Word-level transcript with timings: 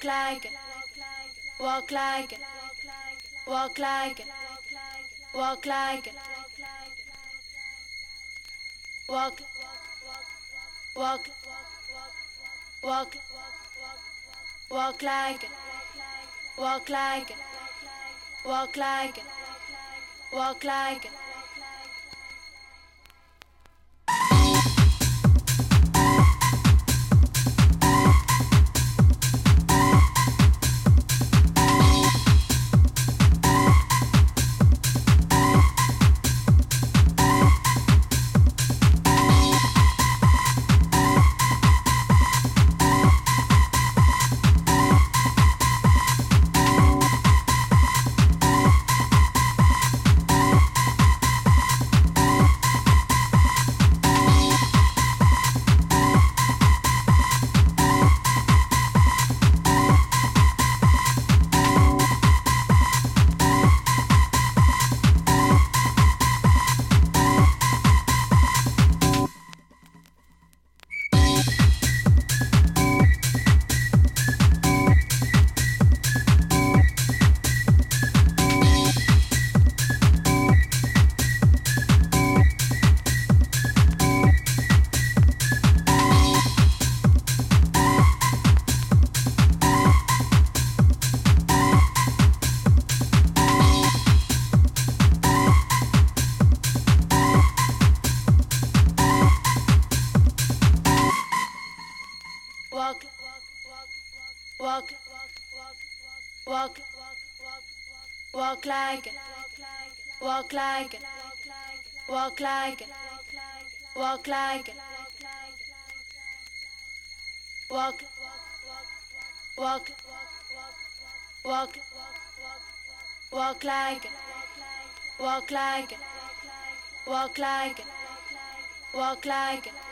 walk 0.00 0.06
like 0.06 0.44
it, 0.46 0.52
walk 1.60 1.90
like 1.92 2.32
it, 2.32 2.38
walk 3.46 3.78
like 3.78 4.20
it, 4.20 4.26
walk 5.34 5.66
like 5.66 6.06
it, 6.06 6.14
walk, 9.08 9.40
walk, 10.96 11.28
walk, 12.82 13.16
walk 14.70 15.02
like 15.02 15.42
it, 15.42 15.50
walk 16.56 16.88
like 16.88 17.30
it, 17.30 17.36
walk 18.46 18.76
like 18.76 19.18
it, 19.18 19.24
walk 20.32 20.64
like 20.64 21.04
it. 21.04 21.19
Walk 108.60 108.66
like 108.66 109.06
it. 109.06 109.14
Walk 110.20 110.52
like 110.52 110.92
it. 110.92 111.00
Walk 112.10 112.40
like 112.40 112.82
it. 112.82 112.88
Walk 113.96 114.26
like 114.28 114.68
it. 114.68 114.74
Walk. 117.70 118.02
Walk. 119.56 119.90
Walk. 121.42 121.78
Walk 123.32 123.64
like 123.64 124.04
it. 124.04 124.10
Walk 125.18 125.50
like 125.50 125.92
it. 125.92 125.98
Walk 127.06 127.38
like 127.38 127.78
it. 127.78 127.86
Walk 128.92 129.24
like 129.24 129.66
it. 129.68 129.89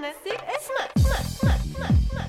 nasip, 0.00 0.40
esma, 0.56 0.88
esma, 0.96 1.54
esma, 1.54 1.88
esma. 1.88 2.27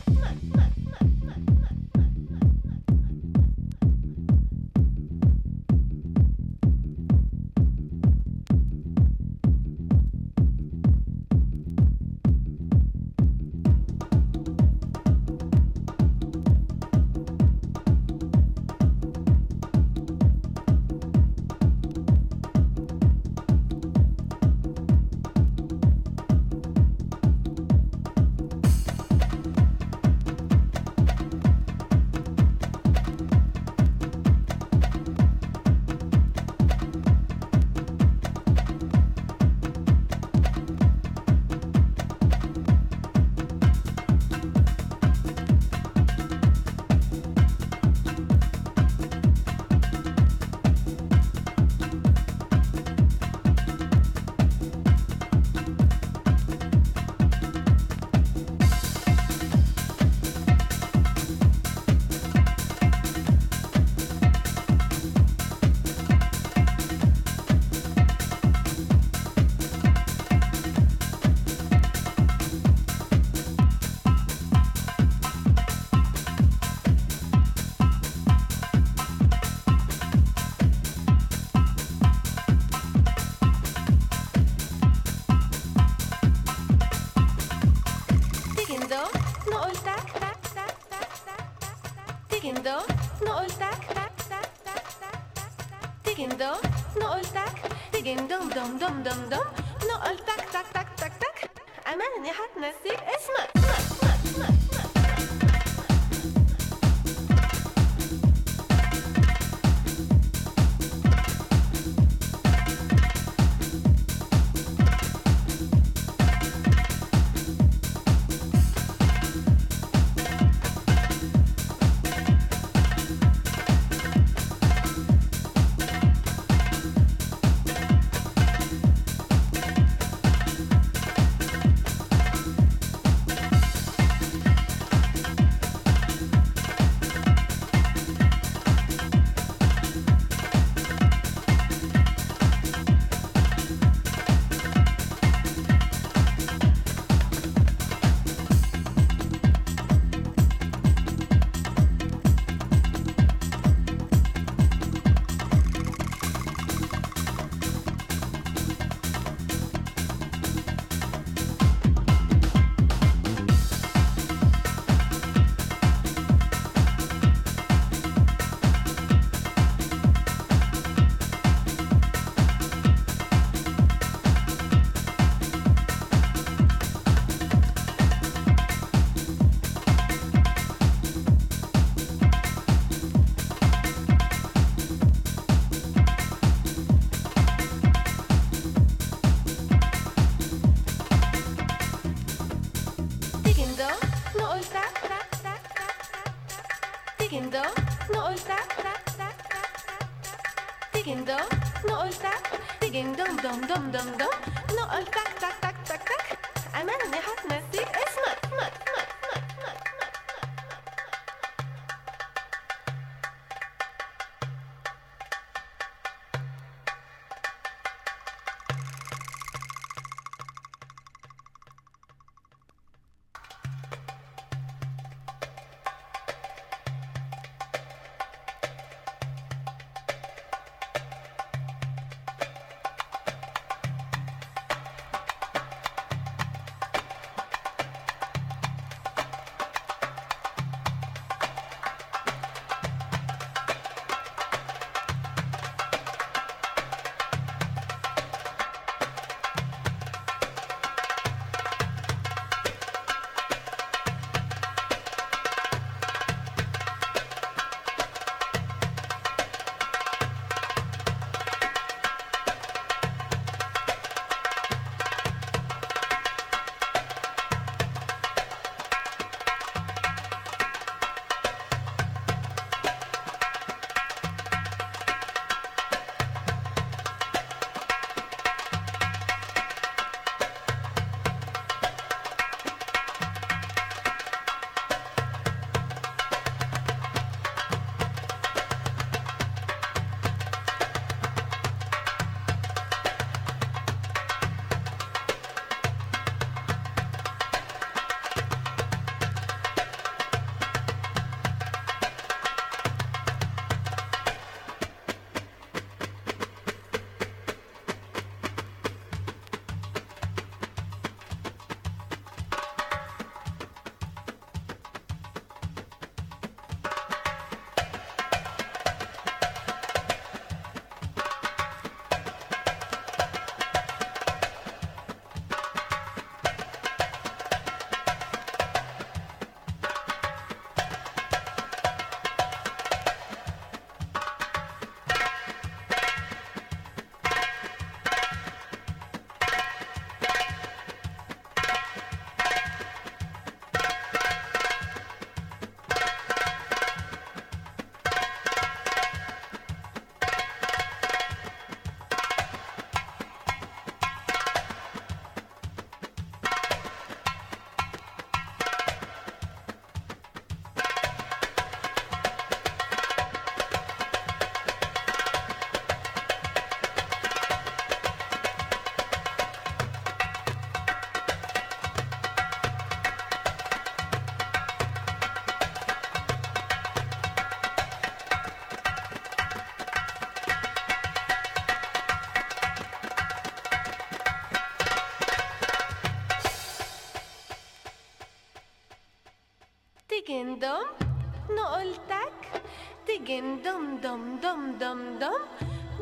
تجن 393.30 393.62
دم 393.64 393.98
دم 394.04 394.22
دم 394.44 394.62
دم 394.80 395.00
دم 395.20 395.42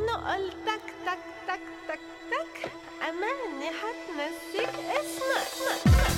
نقولتك 0.07 0.85
تك 1.05 1.23
تك 1.47 1.59
تك 1.87 1.99
تك 2.31 2.71
أماني 3.09 3.69
هتنسيك 3.79 4.69
اسمك 4.99 6.16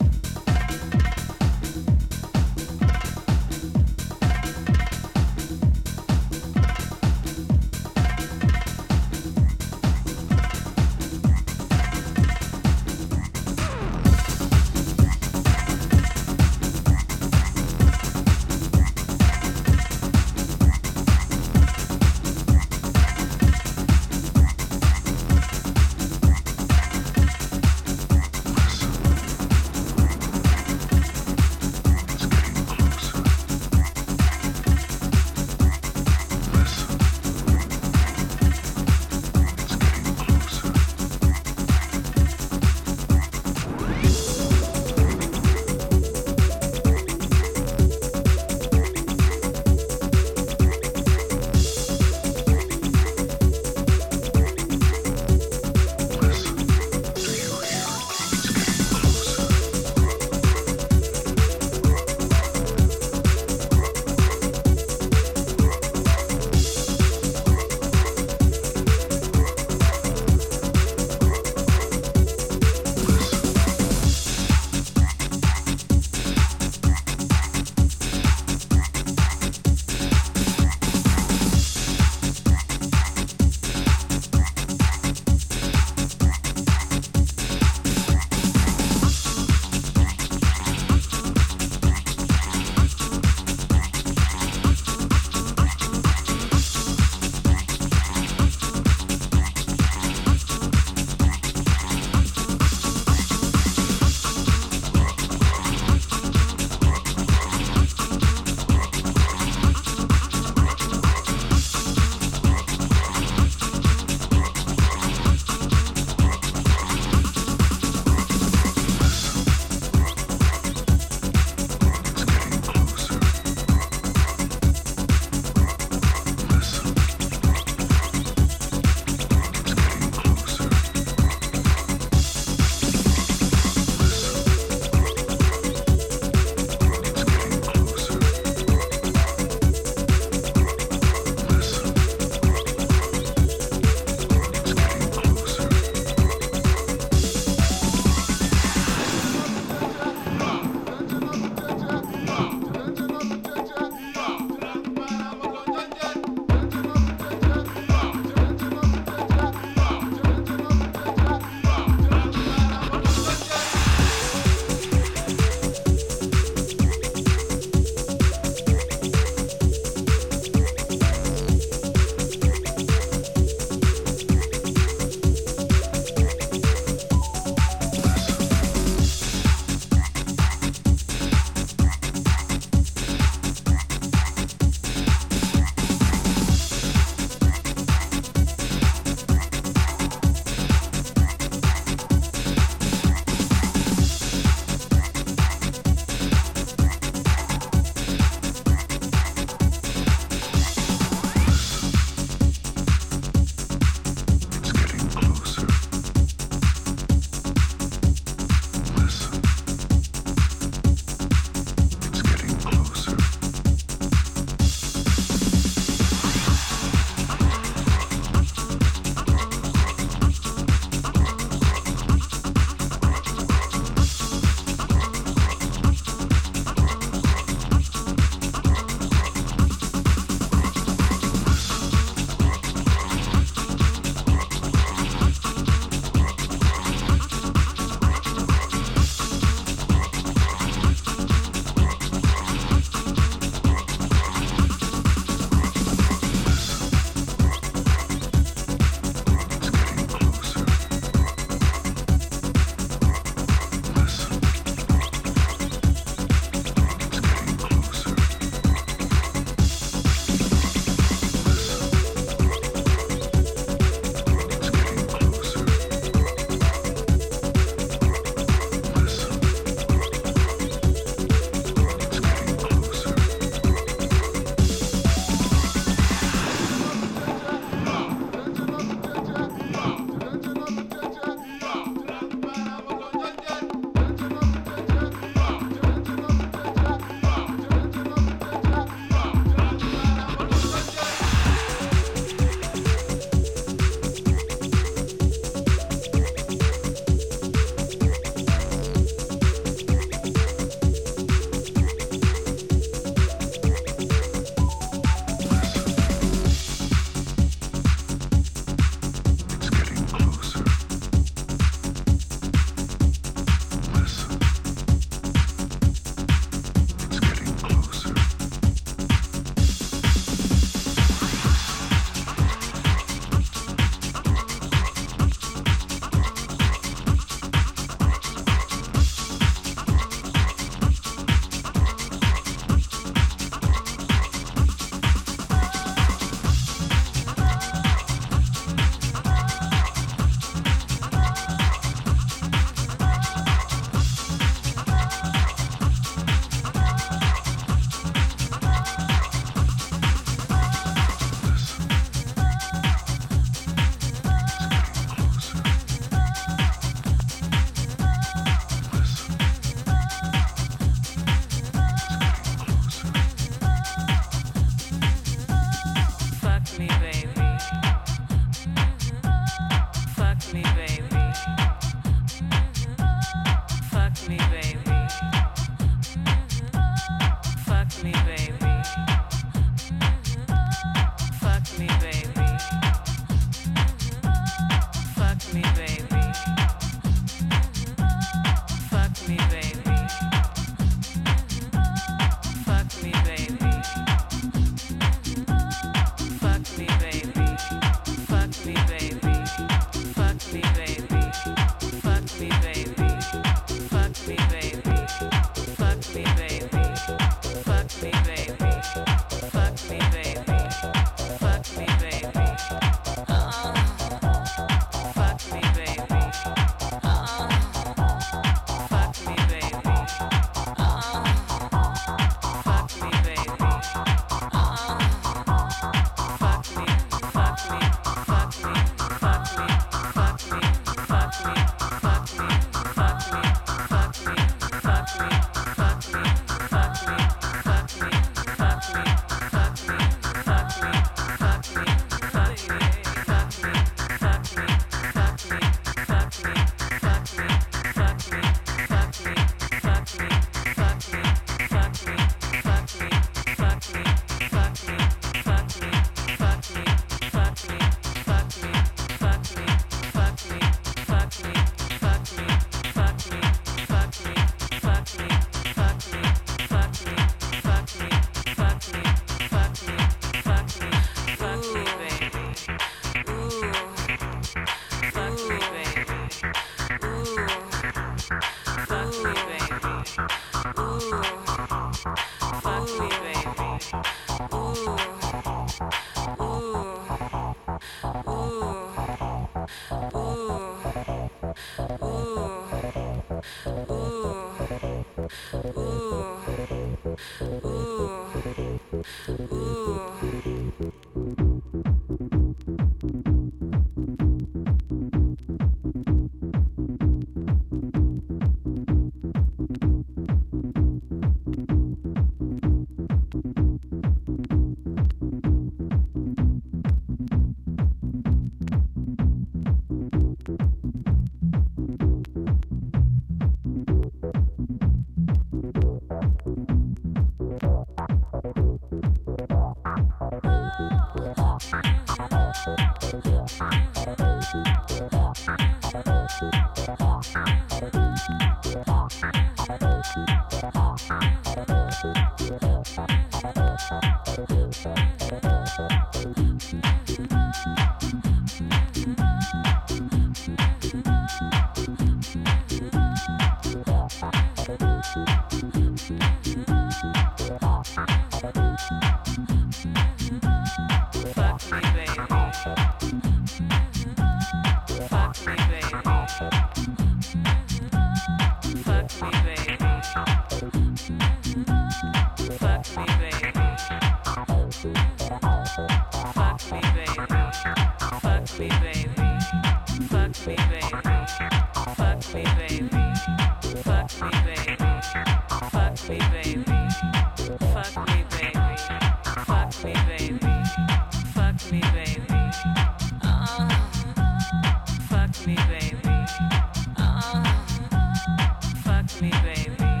baby. 599.64 600.00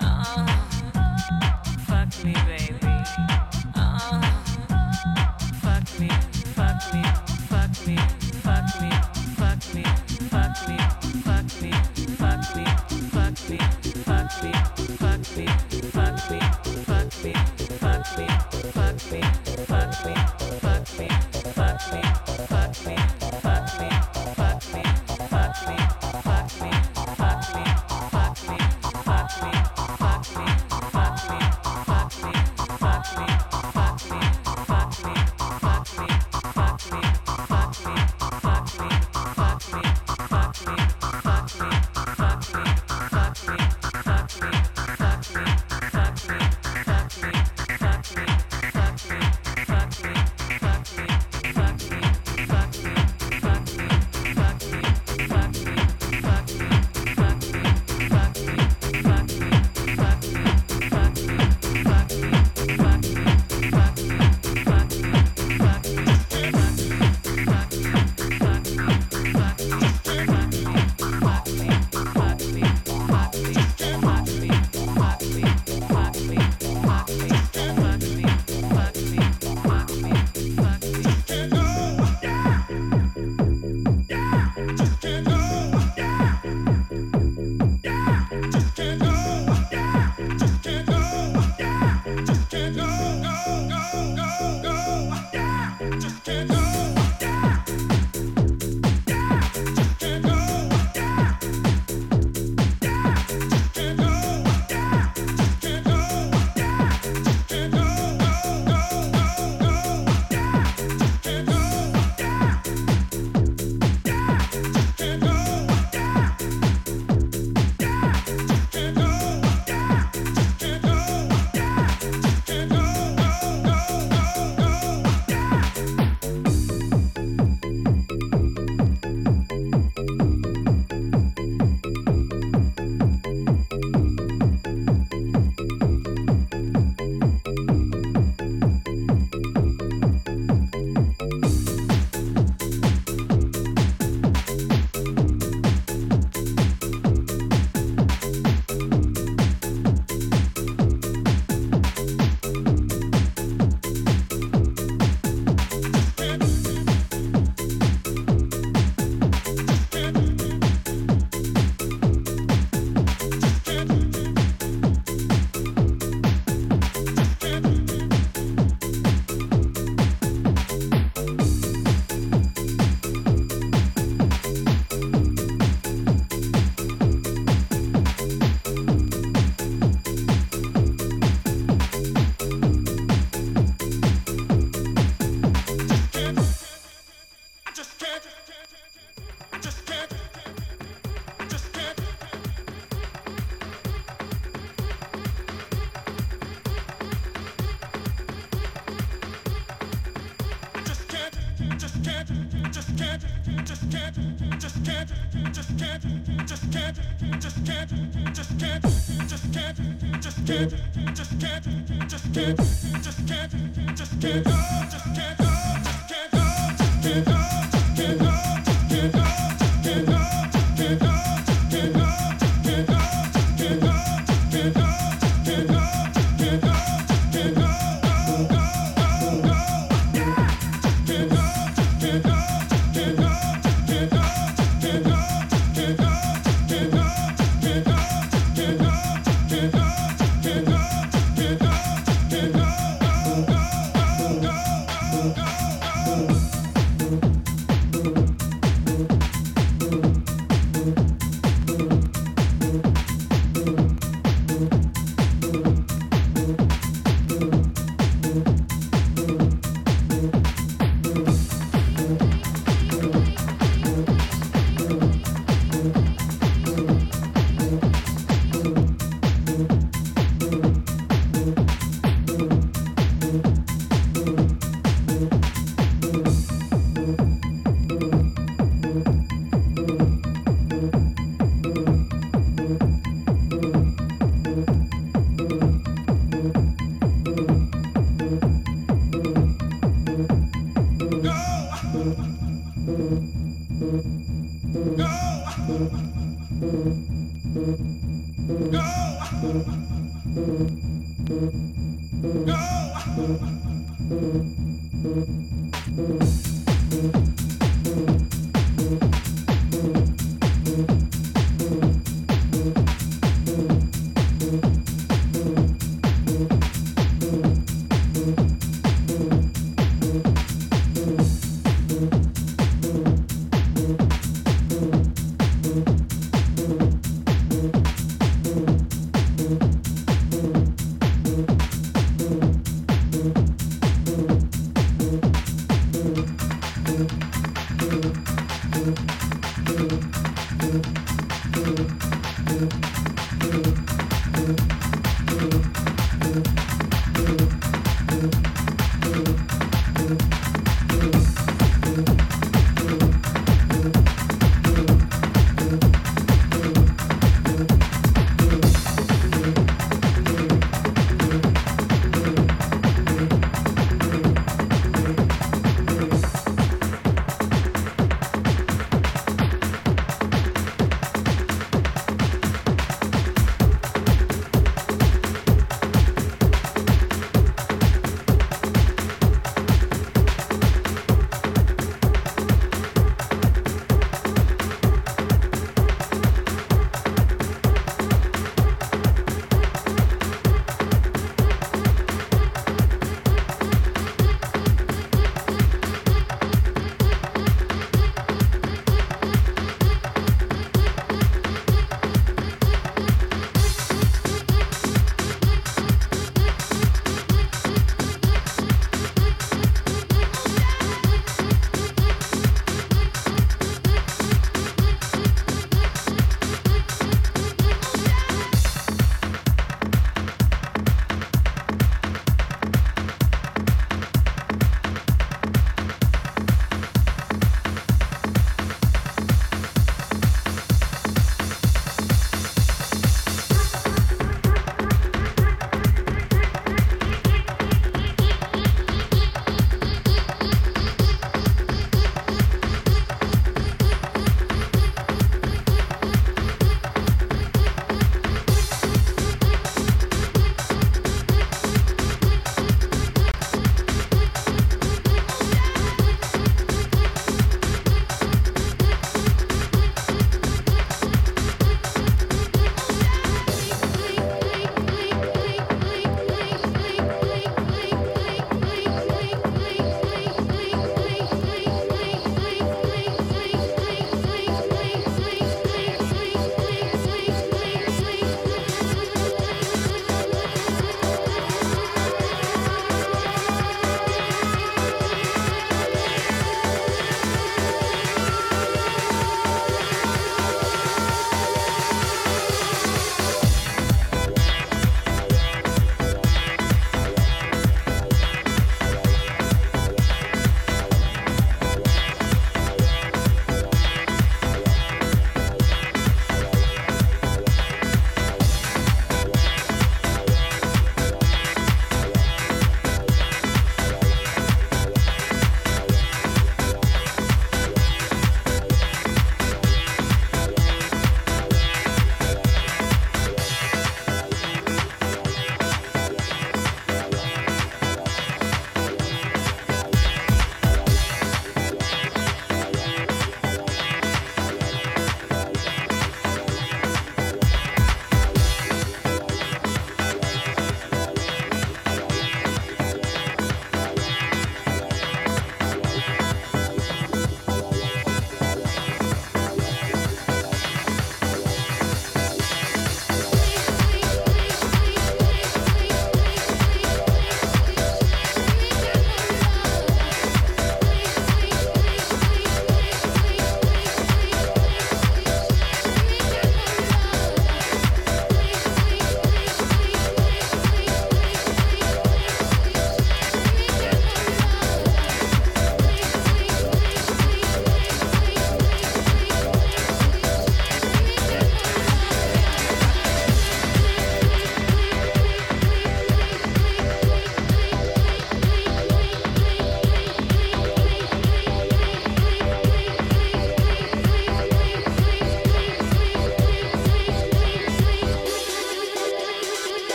Oh, 0.00 0.46
fuck 1.86 2.24
me, 2.24 2.32
baby. 2.46 2.57
just 212.46 213.26
can't, 213.26 213.96
just 213.96 214.20
can't. 214.20 214.57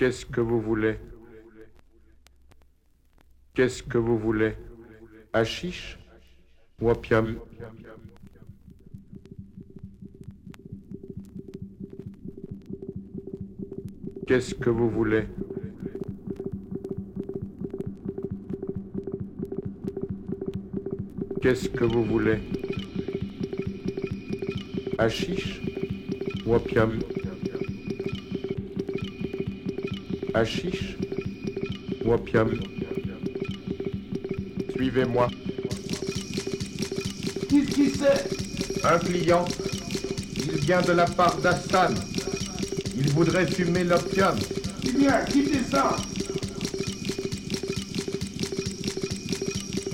Qu'est-ce 0.00 0.24
que 0.24 0.40
vous 0.40 0.62
voulez? 0.62 0.96
Qu'est-ce 3.52 3.82
que 3.82 3.98
vous 3.98 4.18
voulez? 4.18 4.54
Hachiche 5.30 5.98
ou 6.80 6.90
Qu'est-ce 14.26 14.54
que 14.54 14.70
vous 14.70 14.88
voulez? 14.88 15.26
Qu'est-ce 21.42 21.68
que 21.68 21.84
vous 21.84 22.04
voulez? 22.04 22.38
Hachiche 24.96 25.60
ou 26.46 26.54
Hachiche 30.34 30.96
ou 32.04 32.12
opium 32.12 32.50
Suivez-moi. 34.74 35.28
Qu'est-ce 37.48 37.70
qui 37.74 37.90
c'est 37.90 38.86
Un 38.86 38.98
client. 38.98 39.44
Il 40.46 40.60
vient 40.60 40.80
de 40.82 40.92
la 40.92 41.04
part 41.06 41.36
d'Hassan. 41.38 41.94
Il 42.96 43.08
voudrait 43.10 43.46
fumer 43.46 43.84
l'opium. 43.84 44.36
Eh 44.86 44.92
bien, 44.92 45.24
quittez 45.24 45.60
ça 45.70 45.96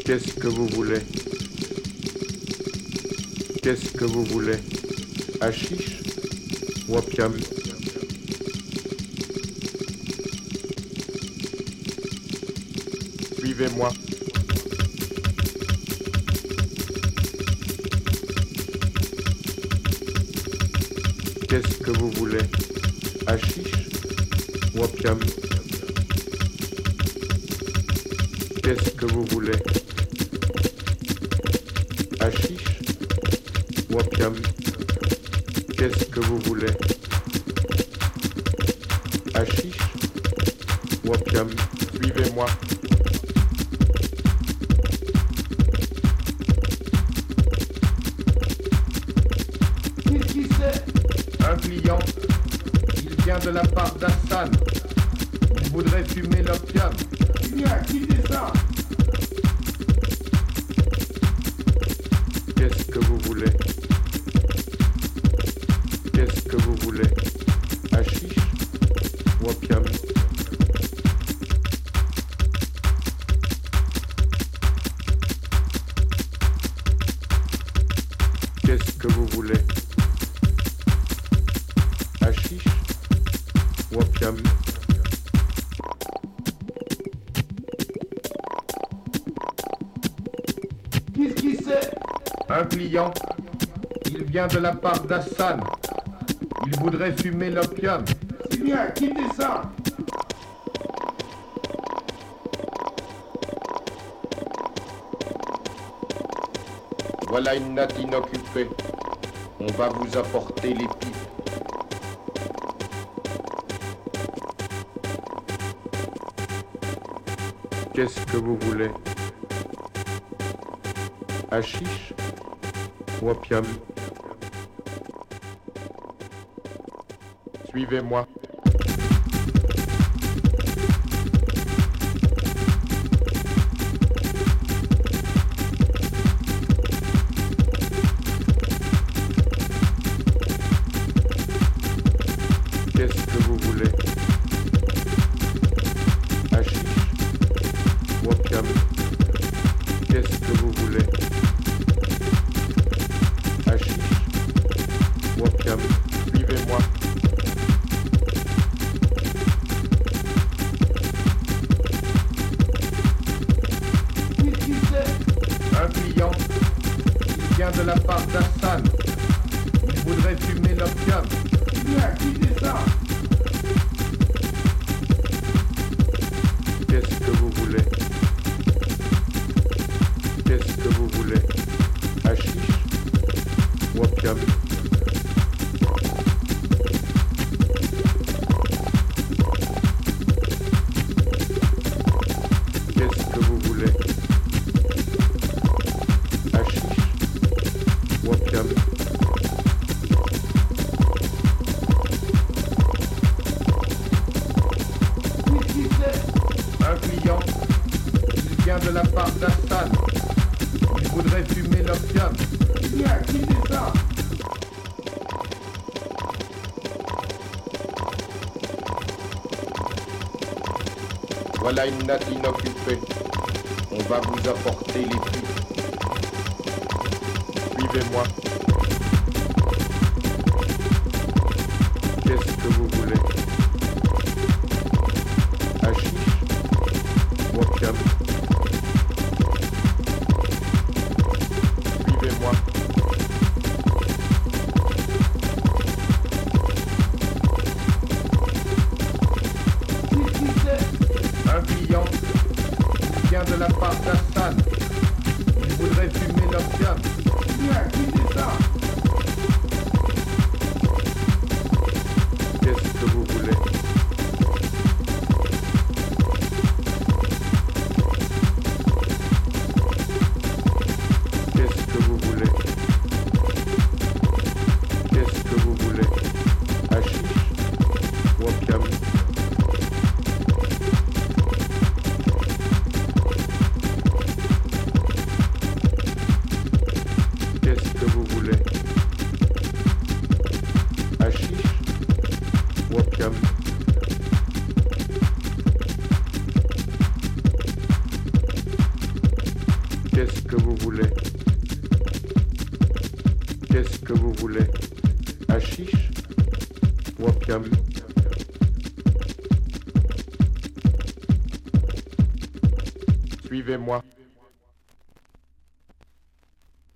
Qu'est-ce 0.05 0.35
que 0.35 0.49
vous 0.49 0.67
voulez? 0.69 1.01
Qu'est-ce 3.63 3.91
que 3.93 4.05
vous 4.05 4.25
voulez? 4.25 4.59
Hachiche 5.41 6.03
ou 6.89 6.97
opium 6.97 7.33
Suivez-moi. 13.57 13.89
Qu'est-ce 21.49 21.79
que 21.79 21.91
vous 21.93 22.11
voulez? 22.11 22.43
Hachiche 23.27 23.89
ou 24.75 24.83
opium? 24.83 25.19
Qu'est-ce 28.63 28.91
que 28.91 29.07
vous 29.07 29.25
voulez? 29.25 29.59
Hachiche 32.21 32.59
ou 33.91 33.99
opium? 33.99 34.35
Qu'est-ce 35.79 36.05
que 36.05 36.21
vous 36.21 36.39
voulez? 36.41 36.96
Que 62.91 62.99
vous 63.01 63.19
voulez 63.19 63.51
Qu'est-ce 66.13 66.43
que 66.43 66.57
vous 66.57 66.75
voulez 66.77 67.09
Hachiche 67.93 68.37
ou 69.43 69.49
Il 94.11 94.25
vient 94.25 94.47
de 94.47 94.59
la 94.59 94.73
part 94.73 95.01
d'Hassan. 95.01 95.61
Il 96.67 96.79
voudrait 96.79 97.13
fumer 97.13 97.51
l'opium. 97.51 98.03
Eh 98.51 98.57
bien, 98.57 98.87
quittez 98.95 99.21
ça 99.37 99.63
Voilà 107.29 107.55
une 107.55 107.75
natte 107.75 107.99
inoccupée. 107.99 108.69
On 109.61 109.67
va 109.73 109.91
vous 109.91 110.17
apporter 110.17 110.69
les 110.69 110.87
pipes. 110.87 111.17
Qu'est-ce 117.93 118.21
que 118.27 118.39
vous 118.39 118.57
voulez? 118.57 118.91
Hachiche 121.51 122.16
Suivez-moi. 127.69 128.26
Voilà 221.87 221.99
une 222.01 222.07
natte 222.07 222.27
inoccupée. 222.33 222.99
On 223.93 224.03
va 224.05 224.21
vous 224.21 224.49
apporter 224.49 225.01
les 225.01 225.09
pipes. 225.09 225.47
Suivez-moi. 227.79 228.46